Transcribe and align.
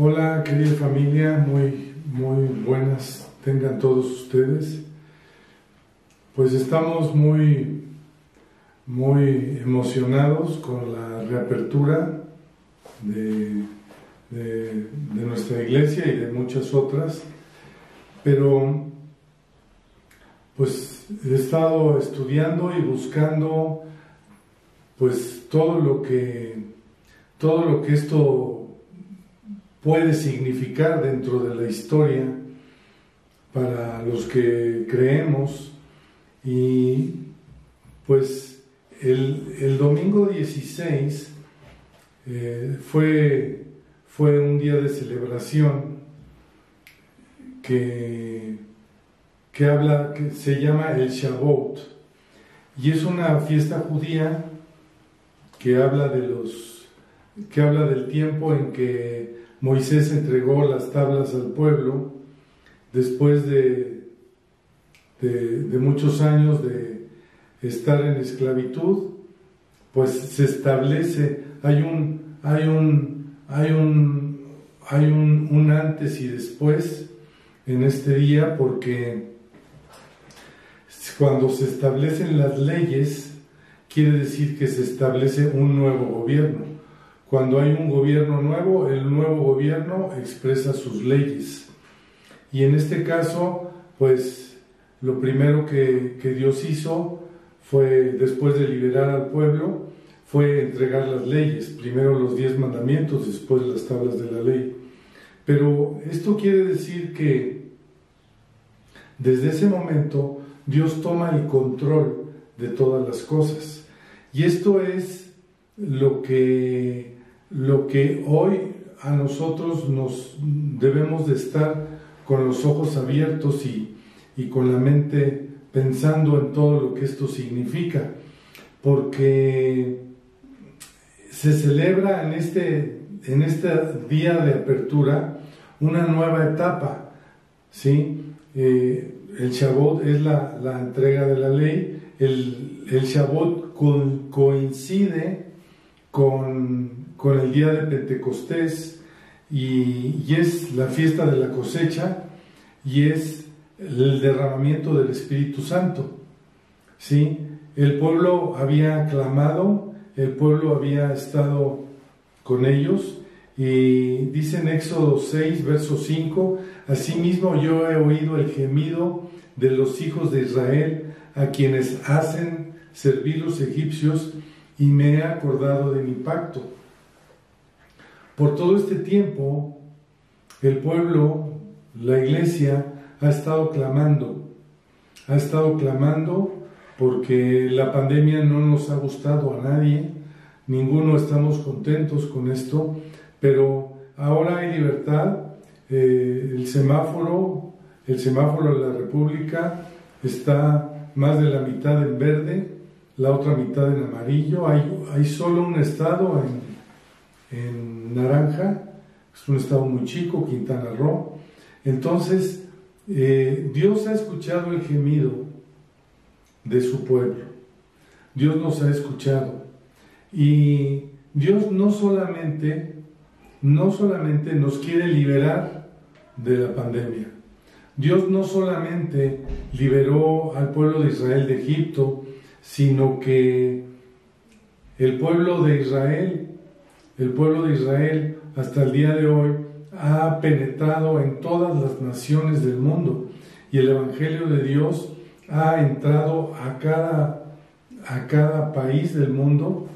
Hola 0.00 0.44
querida 0.44 0.76
familia, 0.76 1.44
muy, 1.46 1.94
muy 2.12 2.46
buenas 2.64 3.28
tengan 3.44 3.78
todos 3.78 4.06
ustedes. 4.06 4.82
Pues 6.36 6.52
estamos 6.52 7.14
muy, 7.14 7.84
muy 8.86 9.58
emocionados 9.62 10.58
con 10.58 10.92
la 10.92 11.22
reapertura 11.24 12.22
de, 13.02 13.64
de, 14.30 14.86
nuestra 15.14 15.62
iglesia 15.62 16.06
y 16.06 16.16
de 16.16 16.32
muchas 16.32 16.72
otras, 16.74 17.22
pero 18.22 18.86
pues 20.56 21.06
he 21.24 21.34
estado 21.34 21.98
estudiando 21.98 22.72
y 22.76 22.82
buscando 22.82 23.84
pues 24.98 25.44
todo 25.48 25.78
lo 25.78 26.02
que 26.02 26.56
todo 27.38 27.64
lo 27.64 27.82
que 27.82 27.94
esto 27.94 28.58
puede 29.82 30.12
significar 30.12 31.02
dentro 31.02 31.38
de 31.40 31.54
la 31.54 31.68
historia 31.68 32.26
para 33.52 34.02
los 34.02 34.24
que 34.24 34.86
creemos. 34.88 35.72
Y 36.44 37.10
pues 38.06 38.60
el, 39.00 39.78
domingo 39.78 40.26
16 40.26 41.30
eh, 42.26 42.78
fue, 42.90 43.64
fue 44.18 44.40
un 44.40 44.58
día 44.58 44.74
de 44.74 44.88
celebración 44.88 45.98
que, 47.62 48.56
que 49.52 49.66
habla, 49.66 50.12
que 50.12 50.32
se 50.32 50.60
llama 50.60 50.90
el 50.90 51.08
Shavuot, 51.08 51.78
y 52.82 52.90
es 52.90 53.04
una 53.04 53.38
fiesta 53.38 53.78
judía 53.88 54.46
que 55.60 55.76
habla 55.76 56.08
de 56.08 56.26
los 56.26 56.88
que 57.48 57.60
habla 57.60 57.86
del 57.86 58.08
tiempo 58.08 58.52
en 58.52 58.72
que 58.72 59.36
Moisés 59.60 60.10
entregó 60.10 60.68
las 60.68 60.90
tablas 60.90 61.32
al 61.36 61.52
pueblo 61.52 62.12
después 62.92 63.46
de, 63.46 64.08
de, 65.20 65.78
muchos 65.78 66.20
años 66.22 66.60
de 66.64 67.06
estar 67.62 68.04
en 68.04 68.16
esclavitud, 68.16 69.10
pues 69.94 70.10
se 70.10 70.44
establece, 70.44 71.44
hay 71.62 71.82
un, 71.82 72.36
hay 72.42 72.66
un, 72.66 73.17
hay 73.48 73.72
un, 73.72 74.46
hay 74.88 75.06
un, 75.06 75.48
un 75.50 75.70
antes 75.70 76.20
y 76.20 76.28
después 76.28 77.10
en 77.66 77.82
este 77.82 78.14
día 78.14 78.56
porque 78.56 79.28
cuando 81.18 81.48
se 81.48 81.64
establecen 81.64 82.38
las 82.38 82.58
leyes, 82.58 83.34
quiere 83.92 84.18
decir 84.18 84.58
que 84.58 84.68
se 84.68 84.82
establece 84.82 85.48
un 85.48 85.76
nuevo 85.76 86.06
gobierno. 86.20 86.66
Cuando 87.28 87.60
hay 87.60 87.72
un 87.72 87.90
gobierno 87.90 88.40
nuevo, 88.40 88.88
el 88.88 89.10
nuevo 89.10 89.42
gobierno 89.42 90.10
expresa 90.18 90.72
sus 90.72 91.04
leyes. 91.04 91.68
Y 92.52 92.64
en 92.64 92.74
este 92.74 93.02
caso, 93.02 93.72
pues 93.98 94.58
lo 95.00 95.20
primero 95.20 95.66
que, 95.66 96.18
Dios 96.36 96.64
hizo 96.68 97.24
fue, 97.62 98.12
después 98.12 98.58
de 98.58 98.68
liberar 98.68 99.10
al 99.10 99.26
pueblo, 99.26 99.88
fue 100.28 100.62
entregar 100.62 101.08
las 101.08 101.26
leyes, 101.26 101.66
primero 101.80 102.18
los 102.18 102.36
diez 102.36 102.58
mandamientos, 102.58 103.26
después 103.26 103.62
las 103.62 103.86
tablas 103.86 104.18
de 104.18 104.30
la 104.30 104.42
ley. 104.42 104.76
Pero 105.44 106.00
esto 106.08 106.36
quiere 106.36 106.64
decir 106.64 107.14
que 107.14 107.68
desde 109.18 109.48
ese 109.48 109.66
momento 109.66 110.42
Dios 110.66 111.00
toma 111.00 111.30
el 111.30 111.46
control 111.46 112.26
de 112.58 112.68
todas 112.68 113.08
las 113.08 113.22
cosas. 113.22 113.86
Y 114.34 114.44
esto 114.44 114.82
es 114.82 115.32
lo 115.78 116.20
que 116.20 117.16
lo 117.50 117.86
que 117.86 118.22
hoy 118.26 118.60
a 119.00 119.12
nosotros 119.12 119.88
nos 119.88 120.36
debemos 120.42 121.26
de 121.26 121.34
estar 121.36 121.86
con 122.26 122.46
los 122.46 122.66
ojos 122.66 122.96
abiertos 122.98 123.64
y, 123.64 123.94
con 124.50 124.70
la 124.70 124.78
mente 124.78 125.48
pensando 125.72 126.38
en 126.38 126.52
todo 126.52 126.80
lo 126.80 126.94
que 126.94 127.04
esto 127.04 127.26
significa, 127.26 128.12
porque 128.82 130.07
se 131.38 131.52
celebra 131.52 132.26
en 132.26 132.32
este, 132.32 133.00
en 133.26 133.42
este 133.42 133.68
día 134.08 134.38
de 134.38 134.54
apertura 134.54 135.38
una 135.80 136.06
nueva 136.06 136.44
etapa, 136.50 137.12
¿sí? 137.70 138.34
Eh, 138.54 139.14
el 139.38 139.50
Shabbat 139.50 140.04
es 140.04 140.20
la, 140.22 140.80
entrega 140.80 141.26
de 141.26 141.36
la 141.36 141.50
ley, 141.50 142.02
el, 142.18 142.84
el 142.90 143.02
Shabbat 143.02 143.74
coincide 144.30 145.46
con 146.10 146.98
con 147.18 147.40
el 147.40 147.52
día 147.52 147.72
de 147.72 147.96
Pentecostés 147.96 149.02
y, 149.50 150.32
es 150.32 150.72
la 150.74 150.86
fiesta 150.86 151.26
de 151.26 151.36
la 151.36 151.50
cosecha 151.50 152.24
y 152.84 153.10
es 153.10 153.46
el 153.78 154.20
derramamiento 154.20 154.94
del 154.94 155.10
Espíritu 155.10 155.60
Santo. 155.60 156.16
¿Sí? 156.96 157.38
El 157.74 157.98
pueblo 157.98 158.56
había 158.56 159.06
clamado, 159.06 159.94
el 160.18 160.32
pueblo 160.32 160.74
había 160.74 161.12
estado 161.12 161.84
con 162.42 162.66
ellos 162.66 163.18
y 163.56 164.26
dice 164.26 164.58
en 164.58 164.68
Éxodo 164.68 165.18
6, 165.18 165.64
verso 165.64 165.96
5, 165.96 166.58
Asimismo 166.88 167.60
yo 167.62 167.88
he 167.88 167.96
oído 167.96 168.36
el 168.36 168.50
gemido 168.50 169.30
de 169.54 169.70
los 169.70 170.00
hijos 170.00 170.32
de 170.32 170.42
Israel 170.42 171.14
a 171.36 171.46
quienes 171.46 172.00
hacen 172.08 172.74
servir 172.92 173.38
los 173.38 173.60
egipcios 173.60 174.34
y 174.76 174.86
me 174.86 175.14
he 175.14 175.22
acordado 175.22 175.92
de 175.92 176.02
mi 176.02 176.14
pacto. 176.14 176.62
Por 178.34 178.56
todo 178.56 178.76
este 178.76 178.96
tiempo, 178.96 179.80
el 180.62 180.78
pueblo, 180.78 181.52
la 181.94 182.18
iglesia, 182.18 182.86
ha 183.20 183.30
estado 183.30 183.70
clamando, 183.70 184.48
ha 185.28 185.36
estado 185.36 185.76
clamando 185.76 186.58
porque 186.98 187.68
la 187.70 187.92
pandemia 187.92 188.42
no 188.44 188.58
nos 188.58 188.90
ha 188.90 188.96
gustado 188.96 189.54
a 189.54 189.62
nadie, 189.62 190.10
ninguno 190.66 191.16
estamos 191.16 191.58
contentos 191.58 192.26
con 192.26 192.50
esto, 192.50 192.96
pero 193.40 193.92
ahora 194.16 194.58
hay 194.58 194.78
libertad, 194.78 195.38
eh, 195.88 196.54
el 196.56 196.66
semáforo, 196.66 197.74
el 198.06 198.18
semáforo 198.18 198.74
de 198.74 198.88
la 198.88 198.98
República 198.98 199.86
está 200.24 201.10
más 201.14 201.40
de 201.40 201.50
la 201.50 201.60
mitad 201.60 202.02
en 202.02 202.18
verde, 202.18 202.68
la 203.16 203.30
otra 203.30 203.54
mitad 203.54 203.96
en 203.96 204.04
amarillo, 204.04 204.66
hay, 204.66 205.24
solo 205.24 205.62
un 205.62 205.76
estado 205.76 206.42
en, 207.52 207.58
en 207.58 208.14
Naranja, 208.14 208.82
es 209.32 209.48
un 209.48 209.56
estado 209.56 209.84
muy 209.84 210.04
chico, 210.04 210.46
Quintana 210.46 210.90
Roo. 210.98 211.38
Entonces, 211.84 212.68
eh, 213.08 213.70
Dios 213.72 214.06
ha 214.08 214.14
escuchado 214.14 214.72
el 214.72 214.82
gemido 214.82 215.47
de 216.64 216.80
su 216.80 217.04
pueblo. 217.04 217.44
Dios 218.34 218.56
nos 218.56 218.82
ha 218.82 218.90
escuchado. 218.90 219.66
Y 220.32 221.04
Dios 221.34 221.70
no 221.70 221.90
solamente, 221.90 222.96
no 223.62 223.90
solamente 223.90 224.54
nos 224.54 224.78
quiere 224.78 225.08
liberar 225.08 225.88
de 226.36 226.58
la 226.58 226.74
pandemia. 226.74 227.28
Dios 227.96 228.28
no 228.28 228.44
solamente 228.44 229.40
liberó 229.72 230.56
al 230.56 230.70
pueblo 230.70 231.00
de 231.02 231.08
Israel 231.08 231.46
de 231.46 231.62
Egipto, 231.62 232.24
sino 232.60 233.18
que 233.18 233.84
el 234.98 235.18
pueblo 235.18 235.62
de 235.62 235.80
Israel 235.80 236.48
el 237.18 237.30
pueblo 237.30 237.64
de 237.64 237.74
Israel 237.74 238.38
hasta 238.54 238.84
el 238.84 238.92
día 238.92 239.12
de 239.12 239.26
hoy 239.26 239.50
ha 239.92 240.40
penetrado 240.40 241.20
en 241.20 241.40
todas 241.40 241.76
las 241.82 242.00
naciones 242.00 242.64
del 242.64 242.76
mundo 242.76 243.28
y 243.72 243.78
el 243.78 243.88
Evangelio 243.88 244.46
de 244.46 244.62
Dios 244.62 245.12
ha 245.50 245.80
entrado 245.80 246.54
a 246.54 246.78
cada, 246.78 247.54
a 248.06 248.26
cada 248.26 248.72
país 248.72 249.14
del 249.14 249.30
mundo 249.30 249.88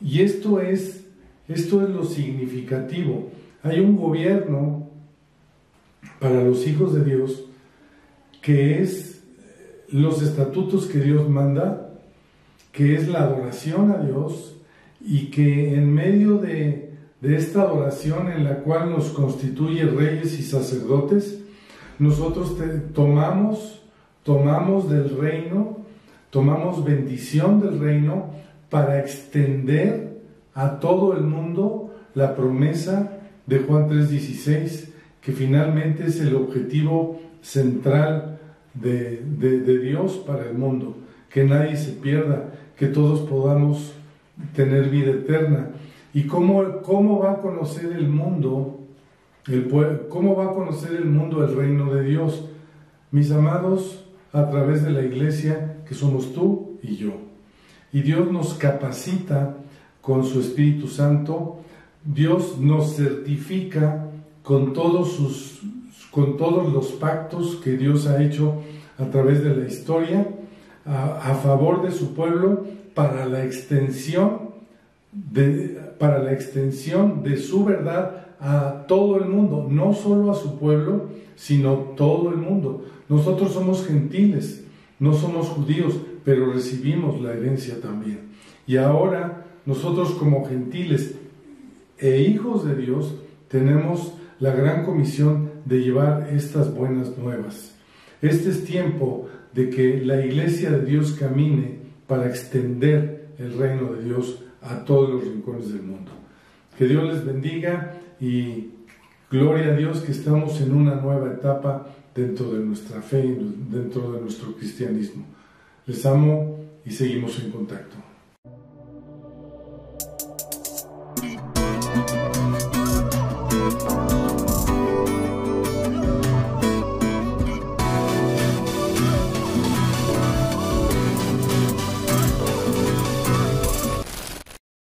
y 0.00 0.22
esto 0.22 0.60
es, 0.60 1.04
esto 1.48 1.82
es 1.82 1.90
lo 1.90 2.04
significativo. 2.04 3.30
Hay 3.62 3.80
un 3.80 3.96
gobierno 3.96 4.88
para 6.20 6.42
los 6.42 6.66
hijos 6.66 6.94
de 6.94 7.04
Dios 7.04 7.44
que 8.42 8.80
es 8.80 9.20
los 9.90 10.22
estatutos 10.22 10.86
que 10.86 11.00
Dios 11.00 11.28
manda, 11.28 11.90
que 12.72 12.94
es 12.94 13.08
la 13.08 13.24
adoración 13.24 13.90
a 13.90 13.98
Dios, 13.98 14.56
y 15.00 15.26
que 15.26 15.74
en 15.74 15.92
medio 15.92 16.38
de, 16.38 16.94
esta 17.22 17.62
adoración 17.62 18.30
en 18.30 18.44
la 18.44 18.60
cual 18.60 18.90
nos 18.90 19.10
constituye 19.10 19.84
reyes 19.84 20.38
y 20.38 20.42
sacerdotes, 20.42 21.40
nosotros 21.98 22.56
tomamos, 22.94 23.82
tomamos 24.28 24.90
del 24.90 25.16
reino, 25.16 25.78
tomamos 26.28 26.84
bendición 26.84 27.62
del 27.62 27.80
reino 27.80 28.26
para 28.68 29.00
extender 29.00 30.18
a 30.52 30.80
todo 30.80 31.16
el 31.16 31.22
mundo 31.22 31.94
la 32.12 32.36
promesa 32.36 33.20
de 33.46 33.60
Juan 33.60 33.88
3:16, 33.88 34.92
que 35.22 35.32
finalmente 35.32 36.04
es 36.04 36.20
el 36.20 36.36
objetivo 36.36 37.18
central 37.40 38.38
de, 38.74 39.22
Dios 39.82 40.22
para 40.26 40.44
el 40.44 40.58
mundo, 40.58 40.94
que 41.30 41.44
nadie 41.44 41.78
se 41.78 41.92
pierda, 41.92 42.52
que 42.76 42.88
todos 42.88 43.20
podamos 43.20 43.94
tener 44.54 44.90
vida 44.90 45.12
eterna. 45.12 45.70
¿Y 46.12 46.24
cómo, 46.24 46.82
cómo 46.82 47.20
va 47.20 47.32
a 47.32 47.38
conocer 47.38 47.92
el 47.92 48.08
mundo, 48.08 48.80
el, 49.46 49.70
cómo 50.10 50.36
va 50.36 50.50
a 50.50 50.52
conocer 50.52 50.96
el 50.96 51.06
mundo 51.06 51.42
el 51.42 51.56
reino 51.56 51.94
de 51.94 52.02
Dios? 52.02 52.44
Mis 53.10 53.30
amados, 53.32 54.04
a 54.32 54.50
través 54.50 54.84
de 54.84 54.90
la 54.90 55.02
iglesia 55.02 55.78
que 55.86 55.94
somos 55.94 56.32
tú 56.34 56.78
y 56.82 56.96
yo. 56.96 57.12
Y 57.92 58.02
Dios 58.02 58.30
nos 58.30 58.54
capacita 58.54 59.56
con 60.00 60.24
su 60.24 60.40
Espíritu 60.40 60.88
Santo, 60.88 61.60
Dios 62.04 62.58
nos 62.58 62.96
certifica 62.96 64.06
con 64.42 64.72
todos, 64.72 65.12
sus, 65.12 65.60
con 66.10 66.36
todos 66.36 66.72
los 66.72 66.92
pactos 66.92 67.56
que 67.56 67.76
Dios 67.76 68.06
ha 68.06 68.22
hecho 68.22 68.62
a 68.98 69.04
través 69.06 69.42
de 69.44 69.54
la 69.54 69.66
historia 69.66 70.26
a, 70.86 71.34
favor 71.34 71.82
de 71.82 71.90
su 71.90 72.14
pueblo 72.14 72.64
para 72.94 73.26
la 73.26 73.44
extensión 73.44 74.48
de, 75.12 75.78
para 75.98 76.18
la 76.18 76.32
extensión 76.32 77.22
de 77.22 77.36
su 77.36 77.64
verdad 77.64 78.27
a 78.40 78.84
todo 78.86 79.16
el 79.18 79.26
mundo, 79.26 79.66
no 79.68 79.92
solo 79.92 80.30
a 80.30 80.34
su 80.34 80.58
pueblo, 80.58 81.08
sino 81.36 81.74
todo 81.96 82.30
el 82.30 82.36
mundo. 82.36 82.84
Nosotros 83.08 83.52
somos 83.52 83.86
gentiles, 83.86 84.64
no 84.98 85.14
somos 85.14 85.48
judíos, 85.48 85.94
pero 86.24 86.52
recibimos 86.52 87.20
la 87.20 87.32
herencia 87.32 87.80
también. 87.80 88.28
Y 88.66 88.76
ahora 88.76 89.46
nosotros 89.64 90.12
como 90.12 90.44
gentiles 90.44 91.14
e 91.98 92.20
hijos 92.20 92.64
de 92.66 92.76
Dios 92.76 93.14
tenemos 93.48 94.14
la 94.40 94.52
gran 94.52 94.84
comisión 94.84 95.50
de 95.64 95.80
llevar 95.80 96.28
estas 96.32 96.74
buenas 96.74 97.16
nuevas. 97.18 97.74
Este 98.22 98.50
es 98.50 98.64
tiempo 98.64 99.28
de 99.52 99.70
que 99.70 100.00
la 100.04 100.24
iglesia 100.24 100.70
de 100.70 100.84
Dios 100.84 101.12
camine 101.12 101.78
para 102.06 102.28
extender 102.28 103.28
el 103.38 103.56
reino 103.56 103.92
de 103.92 104.04
Dios 104.04 104.42
a 104.62 104.84
todos 104.84 105.10
los 105.10 105.24
rincones 105.24 105.72
del 105.72 105.82
mundo. 105.82 106.10
Que 106.76 106.86
Dios 106.86 107.04
les 107.04 107.24
bendiga 107.24 107.94
y 108.20 108.70
gloria 109.30 109.72
a 109.72 109.76
Dios 109.76 110.00
que 110.00 110.12
estamos 110.12 110.60
en 110.60 110.74
una 110.74 110.96
nueva 110.96 111.32
etapa 111.32 111.86
dentro 112.14 112.52
de 112.52 112.64
nuestra 112.64 113.00
fe 113.00 113.24
y 113.24 113.64
dentro 113.70 114.12
de 114.12 114.20
nuestro 114.20 114.54
cristianismo. 114.56 115.24
Les 115.86 116.04
amo 116.04 116.58
y 116.84 116.90
seguimos 116.90 117.38
en 117.40 117.50
contacto. 117.50 118.07